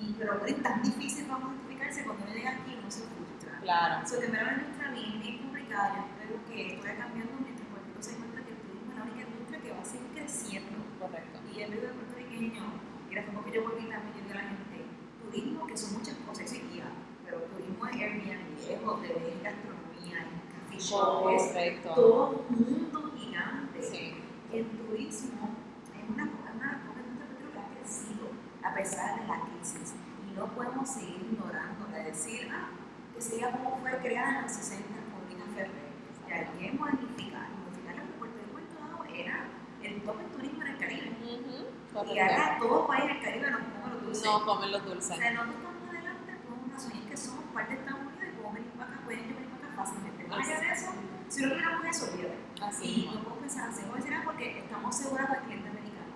[0.00, 3.58] y, pero es tan difícil para uno certificarse cuando uno llega aquí uno se frustra.
[3.62, 4.06] Claro.
[4.06, 7.88] So, me la industria bien, bien complicada, yo espero que esto vaya cambiando mientras Puerto
[7.88, 10.76] Rico se cuenta que el turismo es la única industria que va a seguir creciendo.
[11.00, 11.36] Correcto.
[11.52, 12.64] Y el de puertorriqueño,
[13.10, 14.71] y la como que yo volví también, yo digo a la gente,
[15.32, 16.84] turismo que son muchas cosas, sí, guía,
[17.24, 20.26] pero turismo es Airbnb, es hoteles, es gastronomía,
[20.72, 23.82] es café es todo un mundo gigante.
[23.82, 24.14] Sí.
[24.52, 25.48] El turismo
[25.96, 28.28] es una cosa que ha crecido
[28.62, 29.94] a pesar de la crisis
[30.28, 32.68] y no podemos seguir ignorando de decir, ah,
[33.14, 35.92] que sería como fue creada en los 60 con Lina Ferrer.
[36.28, 39.44] Ya hay que modificar, modificar lo que Puerto Rico en todo era
[39.82, 41.16] el top en turismo en el Caribe.
[41.22, 41.72] Ujú.
[41.92, 42.22] Y Correcto.
[42.22, 43.60] ahora todo país del Caribe nos
[44.02, 44.24] dulces.
[44.24, 45.16] No comen los O dulces.
[45.16, 48.22] sea, nosotros estamos adelante por una razón y es que somos parte de Estados Unidos
[48.22, 50.24] y podemos venir para acá, pueden venir para acá fácilmente.
[50.28, 50.86] Más allá de eso,
[51.28, 52.38] si no tuviéramos eso, olvídate.
[52.62, 53.84] Así Y no puedo pensar a decir,
[54.14, 56.14] ah, porque estamos seguros del cliente americano.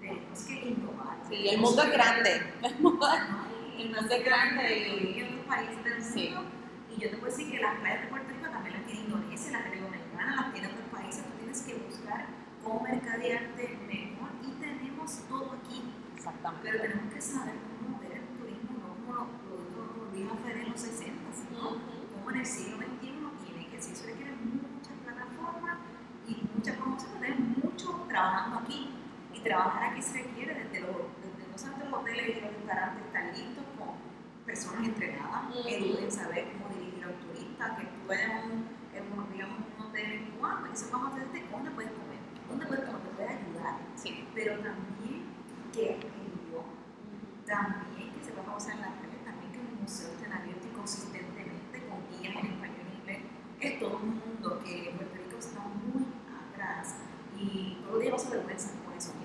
[0.00, 1.16] Tenemos que innovar.
[1.28, 2.32] Sí, el mundo es grande.
[2.62, 6.00] El mundo es grande y- países del
[6.34, 6.50] mundo.
[6.90, 9.50] Y yo te puedo decir que las playas de Puerto Rico también las tiene Indonesia,
[9.52, 11.24] las tiene Dominicana, las tiene otros países.
[11.24, 12.26] Tú tienes que buscar
[12.62, 15.82] cómo mercadearte mejor y tenemos todo aquí.
[16.28, 16.68] Exactamente.
[16.70, 20.80] Pero tenemos que saber cómo ver el turismo, no como lo, dijo Alfred en los
[20.80, 21.60] 60, sino
[22.12, 23.92] como en el siglo XXI tiene que ser.
[23.92, 25.78] Eso requiere muchas plataformas
[26.26, 28.90] y mucha promoción, tener mucho trabajando aquí.
[29.34, 33.06] Y trabajar aquí se requiere desde, los, desde no solamente los hoteles y los restaurantes,
[33.06, 33.88] estar listos con
[34.44, 39.86] personas entrenadas, que saber cómo dirigir a un turista, que tú a un, digamos, un
[39.86, 43.28] hotel en Cuba, y eso vamos a dónde puedes comer, dónde puedes comer, te puede
[43.28, 44.26] ayudar, Sí.
[44.34, 45.26] pero también
[45.72, 45.98] que
[47.48, 50.76] también que se pueda usar en las redes, también que los museos estén abiertos y
[50.76, 53.22] consistentemente con guías en español e inglés.
[53.58, 56.96] Es todo un mundo que Puerto Rico está muy atrás
[57.36, 59.24] y todo el día se vergüenza por eso de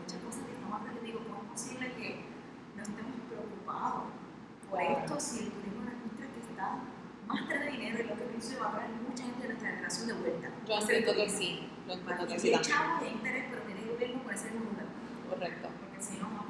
[0.00, 1.00] muchas cosas que estamos hablando.
[1.02, 2.24] Digo, ¿cómo es posible que
[2.74, 4.04] no estemos preocupados
[4.70, 6.66] por esto si el turismo es una industria que está
[7.28, 10.06] más trae dinero y lo que pienso va a traer mucha gente de nuestra generación
[10.08, 10.48] de vuelta?
[10.66, 11.68] Yo entiendo que sí.
[11.86, 14.86] Yo entiendo que sí hay chavos hay interés, pero tiene que gobierno por ese lugar,
[15.28, 15.68] Correcto.
[15.80, 16.41] porque si no,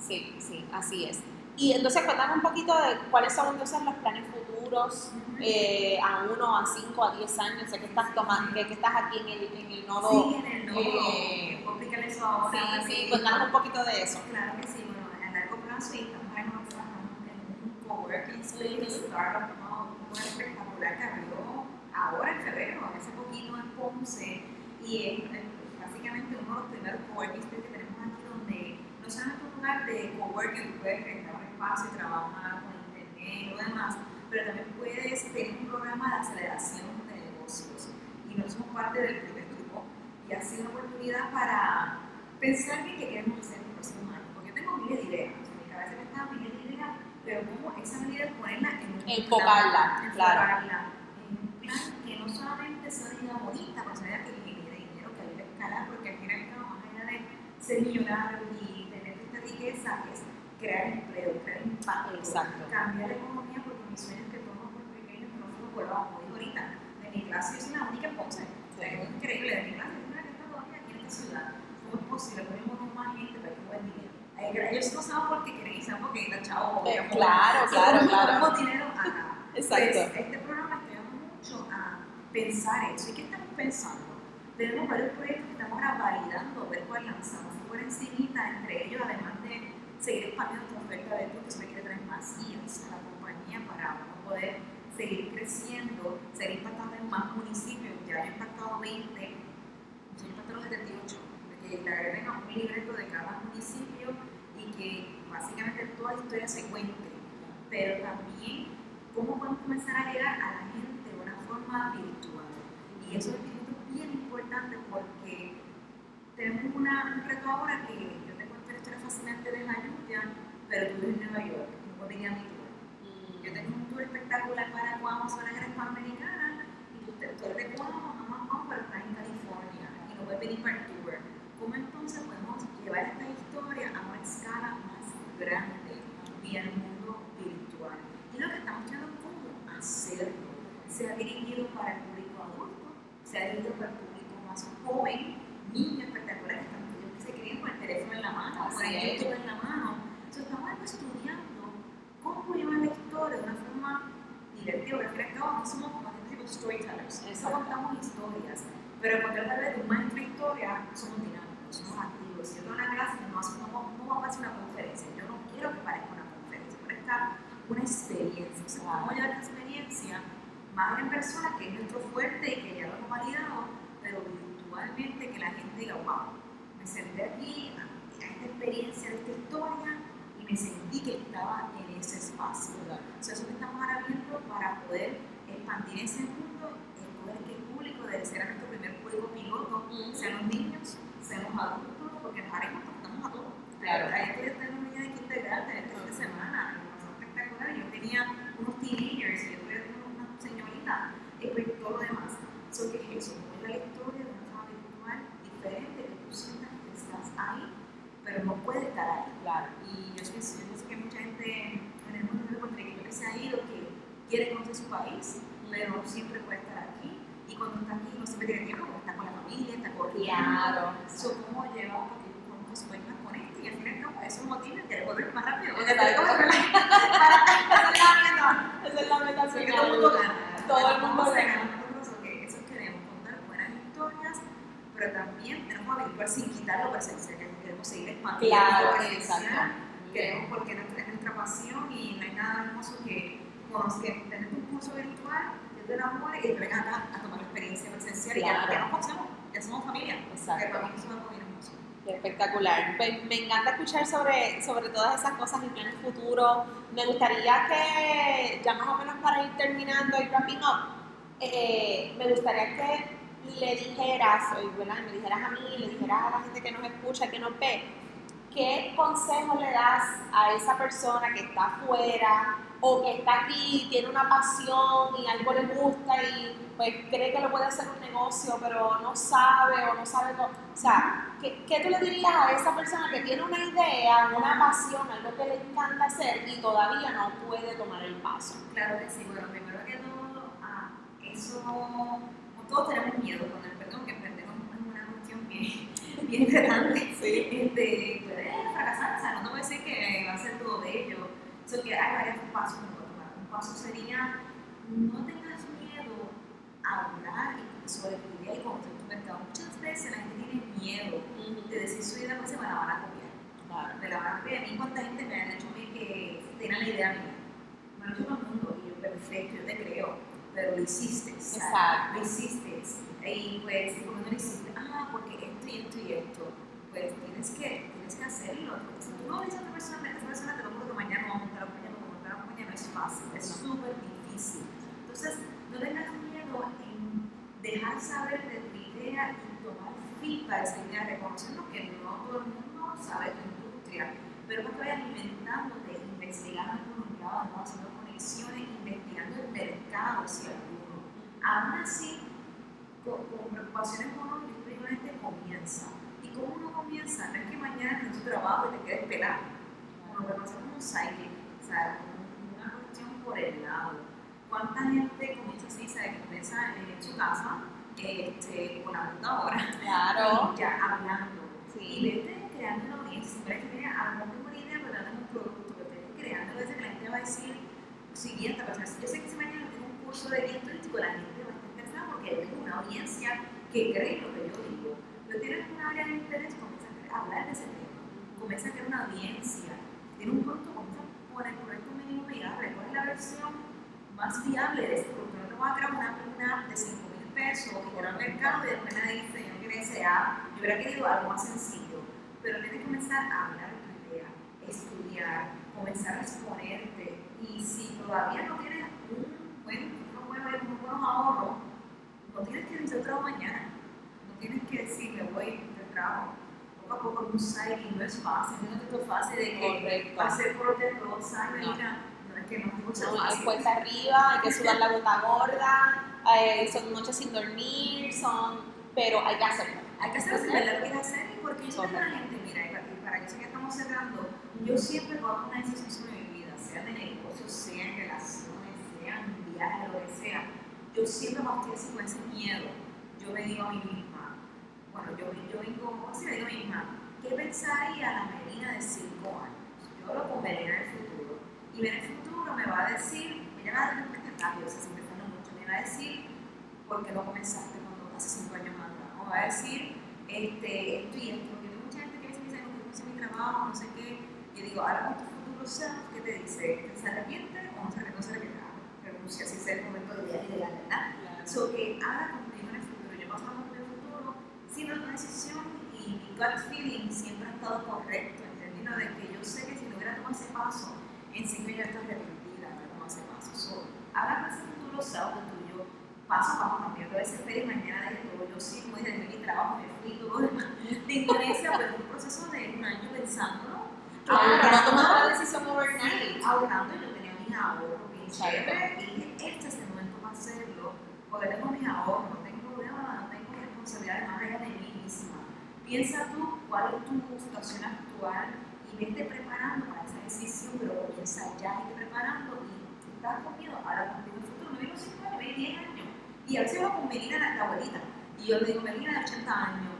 [0.00, 1.20] Sí, sí, así es.
[1.56, 6.56] Y entonces cuéntame un poquito de cuáles son entonces los planes futuros eh, a uno,
[6.56, 7.70] a cinco, a diez años.
[7.70, 10.10] Sé que estás tomando, que, que estás aquí en el, en el nodo.
[10.10, 10.80] Sí, en el nodo.
[10.82, 11.64] eh,
[12.06, 12.82] eso ahora.
[12.86, 14.20] sí, sí, cuéntanos un poquito de eso.
[14.30, 16.68] Claro que sí, bueno, a largo plazo y estamos en un,
[17.28, 19.50] en un coworking space, startup,
[20.10, 24.44] un espectacular que abrió ahora en febrero, hace poquito en Ponce,
[24.84, 25.44] y es es
[25.80, 29.84] básicamente uno de los primeros coworking space que tenemos aquí donde no solamente un lugar
[29.84, 33.96] de coworking, puedes rentar un espacio y trabajar con internet y lo demás,
[34.30, 37.90] pero también puedes tener un programa de aceleración de negocios.
[38.28, 39.84] Y nosotros somos parte del primer grupo
[40.28, 41.98] y ha sido una oportunidad para
[42.40, 44.28] pensar bien qué queremos hacer en los próximos años.
[44.34, 46.90] Porque yo tengo miles de ideas, en mi cabeza me están miles de ideas,
[47.24, 50.40] pero cómo esa medida ponerla en un Enfocarla, claro.
[50.40, 50.80] enfocarla
[51.20, 54.32] en un plan que no solamente sea una idea bonita, pero sea una idea que
[54.40, 57.20] genere dinero, que ayude a escalar, porque al final cabo, más allá de
[57.60, 58.38] ser millonario
[59.60, 60.22] riqueza, es
[60.58, 62.64] crear empleo, crear impacto, Exacto.
[62.70, 66.20] cambiar la economía, porque mi sueño es que todos los puertorriqueños que nosotros volvamos, como
[66.20, 66.62] digo ahorita,
[67.02, 69.72] de mi clase yo soy la única en Ponce, o sea, es increíble, de mi
[69.74, 71.46] clase es una que está todavía aquí en esta ciudad,
[71.90, 72.42] ¿cómo es posible?
[72.44, 74.12] Ponemos más gente para que buen dinero.
[74.40, 76.82] Eh, Ellos no saben por qué y saben por qué está chavo.
[76.86, 78.40] Eh, claro, claro, claro.
[78.40, 79.36] ponemos dinero acá.
[79.54, 79.98] Exacto.
[80.08, 81.98] Pues, este programa está ayudando mucho a
[82.32, 83.10] pensar eso.
[83.10, 84.06] ¿Y qué estamos pensando?
[84.56, 87.59] Tenemos varios proyectos que estamos ahora validando, a ver cuál lanzamos.
[87.70, 91.82] Por encimita, entre ellos, además de seguir expandiendo nuestra oferta de eventos, que se quiere
[91.82, 94.56] traer más guías a la compañía para poder
[94.96, 97.94] seguir creciendo, seguir impactando en más municipios.
[98.08, 101.16] Ya he impactado 20, yo he impactado 78,
[101.48, 104.08] de que le agreguen a un libreto de cada municipio
[104.58, 107.06] y que básicamente toda la historia se cuente.
[107.70, 108.66] Pero también,
[109.14, 112.46] ¿cómo podemos comenzar a llegar a la gente de una forma virtual?
[113.08, 115.49] Y eso es bien importante porque
[116.40, 120.22] tenemos una, un reto ahora que yo te cuento la historia fascinante de lluvia,
[120.70, 123.44] pero tú vives en Nueva York, no puedes venir a mi tour.
[123.44, 126.64] Yo tengo un tour espectacular para Guam, zona guerra hispanoamericana,
[126.96, 130.40] y tú, tú eres de Guam, mamá, Guam, pero estás en California y no puedes
[130.40, 131.14] venir para el tour.
[131.60, 135.04] ¿Cómo entonces podemos llevar esta historia a una escala más
[135.38, 135.92] grande
[136.42, 138.00] y al mundo virtual?
[138.32, 140.48] Y lo que estamos es cómo hacerlo.
[140.88, 145.49] Se ha dirigido para el público adulto, se ha dirigido para el público más joven,
[145.72, 149.18] niños espectaculares ellos que se crían con el teléfono en la mano, con el.
[149.18, 149.94] YouTube en la mano.
[150.24, 151.62] Entonces estamos estudiando
[152.22, 154.02] cómo llevar la historia de una forma
[154.58, 158.64] divertida, porque al fin y al cabo no somos como tipo storytellers, no contamos historias,
[159.00, 162.48] pero cuando tal vez de un maestro de historia somos dinámicos, somos activos.
[162.48, 165.36] Si yo tengo una clase, no, no, no vamos a hacer una conferencia, yo no
[165.52, 167.36] quiero que parezca una conferencia, parezca
[167.68, 168.64] una experiencia.
[168.64, 170.22] O sea, vamos a llevar esta experiencia
[170.74, 173.64] más en persona, que es nuestro fuerte y que ya lo hemos validado,
[174.02, 174.22] pero
[174.70, 176.30] virtualmente que la gente diga, wow,
[176.78, 179.98] me senté aquí a a esta experiencia de esta historia
[180.38, 182.74] y me sentí que estaba en ese espacio.
[182.84, 188.02] O sea, eso que estamos ahora viendo para poder expandir ese mundo, escoger qué público
[188.06, 190.14] debe ser nuestro primer público piloto, Ujú.
[190.14, 193.52] sean los niños, sean los adultos, porque nos haremos estamos a todos.
[193.80, 194.14] Claro.
[194.14, 197.76] Hay que tener una niña de quinta grado este fin de semana, pasó espectacular.
[197.76, 198.26] Yo tenía
[198.58, 202.32] unos teenagers, y yo tenía una señorita, y pues todo lo demás.
[202.70, 203.34] So, ¿Qué es eso?
[205.60, 207.70] diferente, que tú sientas que estás ahí,
[208.24, 209.32] pero no puede estar ahí.
[209.42, 209.66] Claro.
[209.86, 213.36] Y yo, pienso, yo pienso que mucha gente en el mundo puertorriqueño que se ha
[213.36, 213.88] ido, que
[214.28, 217.18] quiere conocer su país, pero siempre puede estar aquí.
[217.48, 220.34] Y cuando está aquí, no siempre tiene tiempo, porque está con la familia, está corriendo.
[220.34, 220.92] Claro.
[221.08, 223.62] So, ¿Cómo llevamos para que con su país más conecte?
[223.62, 225.74] Y al final, como es un motivo de querer volver más rápido.
[225.74, 226.32] Porque tal como
[228.86, 229.44] Esa es la meta.
[229.44, 229.82] Esa es la meta.
[229.82, 230.34] Todo el mundo gana.
[230.66, 231.79] Todo el mundo gana.
[235.00, 238.96] Pero también tenemos que habituar sin quitar la presencia, que queremos seguir expandiendo Claro, la
[238.98, 239.36] presencia.
[239.36, 239.74] exacto.
[240.12, 243.40] Queremos porque es nuestra, es pasión y no hay nada hermoso que,
[244.02, 247.44] que tener un curso virtual, que te enamores y que vengas acá a tomar la
[247.44, 248.72] experiencia presencial y ya, Claro.
[248.72, 250.14] ya nos conocemos, ya somos familia.
[250.32, 250.66] Exacto.
[250.66, 251.72] Que para mí eso es hermoso.
[252.04, 252.96] Qué espectacular.
[252.98, 256.66] Me, me encanta escuchar sobre, sobre todas esas cosas y planes futuros.
[256.92, 260.88] Me gustaría que, ya más o menos para ir terminando y wrapping up,
[261.40, 263.19] eh, me gustaría que
[263.58, 264.44] le dijeras,
[264.76, 264.94] ¿verdad?
[265.04, 267.84] me dijeras a mí, le dijeras a la gente que nos escucha, que nos ve,
[268.52, 274.08] ¿qué consejo le das a esa persona que está afuera o que está aquí, tiene
[274.08, 278.56] una pasión y algo le gusta y pues cree que lo puede hacer un negocio,
[278.60, 280.48] pero no sabe o no sabe cómo?
[280.48, 284.58] O sea, ¿qué, qué tú le dirías a esa persona que tiene una idea, una
[284.58, 288.54] pasión, algo que le encanta hacer y todavía no puede tomar el paso?
[288.72, 290.90] Claro que sí, bueno, primero que todo, ah,
[291.22, 291.62] eso,
[292.70, 295.88] todos tenemos miedo con el perdón, que emprender es una cuestión bien,
[296.28, 297.14] bien retante.
[297.20, 297.48] Sí.
[297.50, 300.80] Este, puede fracasar, o sea, no te voy a decir que va a ser todo
[300.80, 301.28] bello,
[301.66, 303.34] so que hay varios pasos que puedes tomar.
[303.38, 304.40] Un paso sería,
[304.88, 306.30] no tengas miedo
[306.84, 309.40] a hablar y- sobre tu idea y conocer tu mercado.
[309.48, 311.20] Muchas veces la gente tiene miedo
[311.68, 313.30] de decir su idea, pues se me la van a copiar
[313.68, 313.94] Claro.
[314.00, 314.58] me la van a ver.
[314.58, 317.34] A mí, cuánta gente me ha dicho a mí que tienen la idea mía.
[317.98, 320.18] Me lo ha dicho todo el mundo y yo, perfecto, yo te creo,
[320.60, 321.30] pero lo hiciste.
[321.30, 322.18] Exacto.
[322.18, 322.82] Lo hiciste.
[323.24, 324.72] Y pues, ¿por qué no lo hiciste?
[324.76, 326.52] Ah, porque esto y esto y esto.
[326.90, 328.72] Pues tienes que, tienes que hacerlo.
[328.84, 331.22] Porque si tú no dices a otra persona, esta persona te lo juro que mañana
[331.22, 333.94] no va a montar la cuña, porque montar la cuña no es fácil, es súper
[334.04, 334.62] difícil.
[335.00, 335.38] Entonces,
[335.70, 337.30] no tengas miedo en
[337.62, 342.46] dejar saber de tu idea y tomar feedback esa idea, reconociendo que no todo el
[342.46, 344.14] mundo sabe tu industria,
[344.48, 347.62] pero que vayas alimentándote, investigando por un lado, ¿no?
[347.62, 347.89] haciendo
[348.20, 351.00] conexiones, investigando el mercado, si alguno.
[351.42, 352.20] Aún así,
[353.04, 355.86] con, con preocupaciones o no, yo simplemente comienza.
[356.22, 357.28] ¿Y cómo uno comienza?
[357.28, 359.42] No es que mañana en tu trabajo y te quedes pelado.
[360.10, 361.30] Uno comienza como un psychic,
[361.62, 363.92] o sea, como una cuestión por el lado.
[364.50, 367.58] ¿Cuánta gente comienza así, que comienza en su casa,
[367.96, 370.54] este, con la computadora, Claro.
[370.56, 371.40] ya hablando?
[371.78, 372.02] Y Sí.
[372.26, 375.04] vete creando una audiencia, siempre que mira, a lo mejor tengo una idea, pero no
[375.04, 377.56] tengo un producto, pero vete creando, a veces que la gente va a decir,
[378.20, 381.40] siguiente, persona, yo sé que si mañana tengo un curso de guía turístico, la gente
[381.40, 383.40] va a estar interesada porque tengo una audiencia
[383.72, 384.96] que cree lo que yo digo.
[385.26, 387.96] Pero tienes un área de interés, comienza a hablar de ese tema,
[388.38, 389.72] comienza a crear una audiencia,
[390.18, 393.52] tiene un producto, comienza a poner el proyecto mínimo viable, cuál es la versión
[394.14, 395.38] más viable de ese producto.
[395.40, 398.16] No te vas a crear una, una app de 5 mil pesos que ir al
[398.18, 402.04] mercado y después nadie dice, yo quiero ese app, yo hubiera querido algo más sencillo.
[402.42, 404.28] Pero tienes que comenzar a hablar de tu idea,
[404.68, 407.19] estudiar, comenzar a exponerte.
[407.40, 411.50] Y si todavía no tienes un buen, unos buenos, unos buenos ahorros,
[412.34, 413.68] no tienes que decir trabajo mañana.
[414.28, 416.34] No tienes que decir, me voy de trabajo.
[416.88, 418.56] Poco a poco, site y no es fácil,
[418.90, 421.72] no es fácil de que ser por de rosa, No.
[421.72, 421.98] mira,
[422.28, 423.44] no es que no es mucho No, fácil.
[423.44, 426.04] cuesta arriba, hay que sudar la gota gorda,
[426.36, 428.60] eh, son noches sin dormir, son,
[428.94, 429.80] pero hay que hacerlo.
[430.00, 432.40] Hay que hacerlo si verdad lo quieres hacer y porque yo siempre a la gente,
[432.44, 434.28] mira, para, para sé que estamos cerrando,
[434.64, 436.82] yo siempre hago una decisión sobre mi vida, sea
[437.50, 440.46] de negocio, sea en relaciones, sea en viaje, lo que sea,
[440.94, 442.66] yo siempre estoy con ese miedo,
[443.20, 444.36] yo me digo a mí misma,
[444.92, 446.84] bueno, yo, yo vengo, así me digo a mí misma,
[447.22, 449.56] ¿qué pensaría la Melina de 5 años?
[450.00, 451.38] Yo lo con Melina en el futuro.
[451.74, 454.70] Y en el futuro me va a decir, ella va a decir que está rápido,
[454.70, 456.26] se está pensando mucho, me va a decir,
[456.88, 459.10] ¿por qué no comenzaste cuando hace 5 años atrás?
[459.20, 459.96] O va a decir,
[460.28, 463.68] este, esto y esto, porque mucha gente que dice, no, que no sé mi trabajo,
[463.68, 464.18] no sé qué.
[464.56, 466.90] Yo digo, ahora con tu self, ¿qué te dice?
[466.94, 468.50] ¿Se arrepiente o no se arrepiente?
[468.56, 468.70] No.
[469.04, 471.46] Renuncia, si es el momento de ideal, ¿verdad?
[471.46, 473.14] So que haga conmigo en el futuro.
[473.18, 474.34] Yo paso en el futuro
[474.72, 479.44] sin una decisión y mi gut feeling siempre ha estado correcto, entendiendo de que yo
[479.44, 480.94] sé que si no hubiera tomado ese paso,
[481.32, 483.54] en cinco años estoy arrepentida de haber tomado ese paso.
[483.54, 485.86] So, haga con ese futuro self de tuyo,
[486.28, 487.14] paso a paso cambiando.
[487.16, 488.48] A veces esperes mañana de todo.
[488.48, 490.66] Yo sí, dije, dejé mi trabajo, me fui y todo demás
[491.06, 493.89] de Indonesia, pero fue un proceso de un año pensándolo.
[494.30, 496.44] Claro, no ahorrando, tomar la decisión overnight.
[496.44, 498.54] ahorrando, yo tenía mis ahorros Exacto.
[498.54, 500.92] chévere y dije, este es el momento para hacerlo,
[501.28, 505.36] porque tengo mis ahorros, no tengo problema, no tengo responsabilidades más allá de mí misma.
[505.84, 508.48] Piensa tú cuál es tu situación actual
[508.92, 513.76] y vete preparando para esa decisión, pero comienza ya, vete preparando y estás con miedo,
[513.84, 516.06] ahora contigo en el futuro, no tengo 5 años, me 10 años.
[516.46, 518.00] Y a veces hablo con Melina, la abuelita.
[518.38, 519.94] Y yo le digo, Melina de 80 años,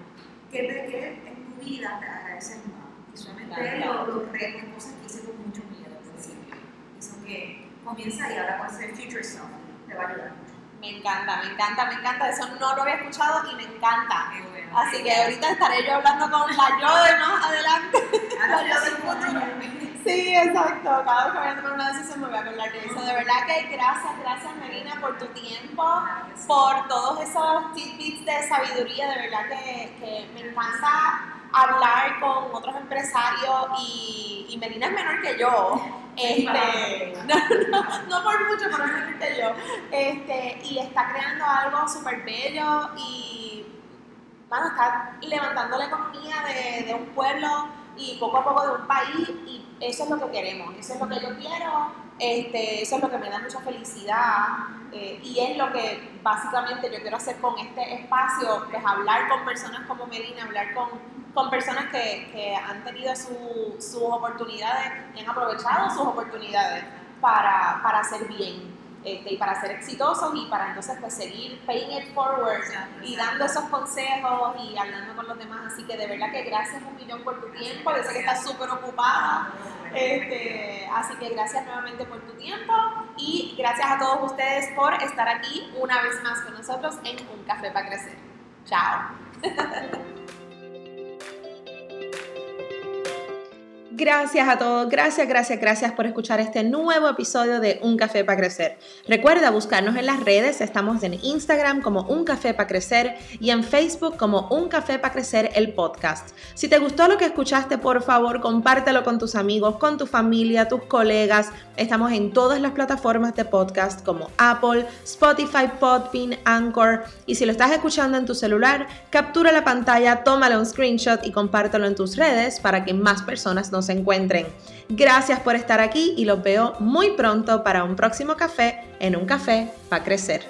[0.52, 2.79] ¿qué te qué en tu vida te agradeces más?
[3.14, 6.56] Solamente los, los retos, cosas que hice con mucho miedo al principio.
[6.98, 9.44] Hizo que comienza y ahora con ese future self
[9.86, 10.54] te va a ayudar mucho.
[10.80, 12.30] Me encanta, me encanta, me encanta.
[12.30, 14.32] Eso no lo había escuchado y me encanta.
[14.50, 14.78] Bueno.
[14.78, 17.98] Así que ahorita estaré yo hablando con la yo de más adelante.
[18.38, 19.40] La yo yo del futuro.
[20.04, 21.02] Sí, exacto.
[21.04, 23.00] Cada vez que vaya a tomar una decisión me voy a acordar de eso.
[23.02, 26.02] De verdad que gracias, gracias Melina por tu tiempo,
[26.46, 29.10] por todos esos tidbits de sabiduría.
[29.10, 35.22] De verdad que, que me encanta hablar con otros empresarios y, y Melina es menor
[35.22, 35.80] que yo.
[36.16, 37.14] Este,
[37.70, 39.50] no, no, no por mucho, pero es menor que yo.
[39.90, 43.66] Este, y está creando algo súper bello y
[44.48, 48.86] bueno, está levantando la economía de, de un pueblo y poco a poco de un
[48.86, 52.96] país y eso es lo que queremos, eso es lo que yo quiero, este, eso
[52.96, 54.46] es lo que me da mucha felicidad
[54.92, 59.44] eh, y es lo que básicamente yo quiero hacer con este espacio, pues hablar con
[59.44, 60.88] personas como Melina, hablar con,
[61.34, 66.84] con personas que, que han tenido su- sus oportunidades y han aprovechado sus oportunidades
[67.20, 68.78] para, para hacer bien.
[69.02, 73.14] este, y para ser exitosos y para entonces pues seguir paying it forward Exacto, y
[73.14, 73.30] exacto.
[73.30, 75.72] dando esos consejos y hablando con los demás.
[75.72, 77.90] Así que de verdad que gracias un millón por tu tiempo.
[77.96, 79.52] Yo sé que estás súper ocupada.
[79.94, 82.74] Este, así que gracias nuevamente por tu tiempo
[83.16, 87.42] y gracias a todos ustedes por estar aquí una vez más con nosotros en Un
[87.44, 88.16] Café para Crecer.
[88.66, 89.12] Chao.
[94.00, 98.38] Gracias a todos, gracias, gracias, gracias por escuchar este nuevo episodio de Un Café para
[98.38, 98.78] Crecer.
[99.06, 103.62] Recuerda buscarnos en las redes, estamos en Instagram como Un Café para Crecer y en
[103.62, 106.30] Facebook como Un Café para Crecer el podcast.
[106.54, 110.66] Si te gustó lo que escuchaste, por favor, compártelo con tus amigos, con tu familia,
[110.66, 111.50] tus colegas.
[111.76, 117.04] Estamos en todas las plataformas de podcast como Apple, Spotify, Podbean, Anchor.
[117.26, 121.32] Y si lo estás escuchando en tu celular, captura la pantalla, tómale un screenshot y
[121.32, 124.46] compártelo en tus redes para que más personas nos encuentren.
[124.88, 129.26] Gracias por estar aquí y los veo muy pronto para un próximo café en un
[129.26, 130.42] café para crecer.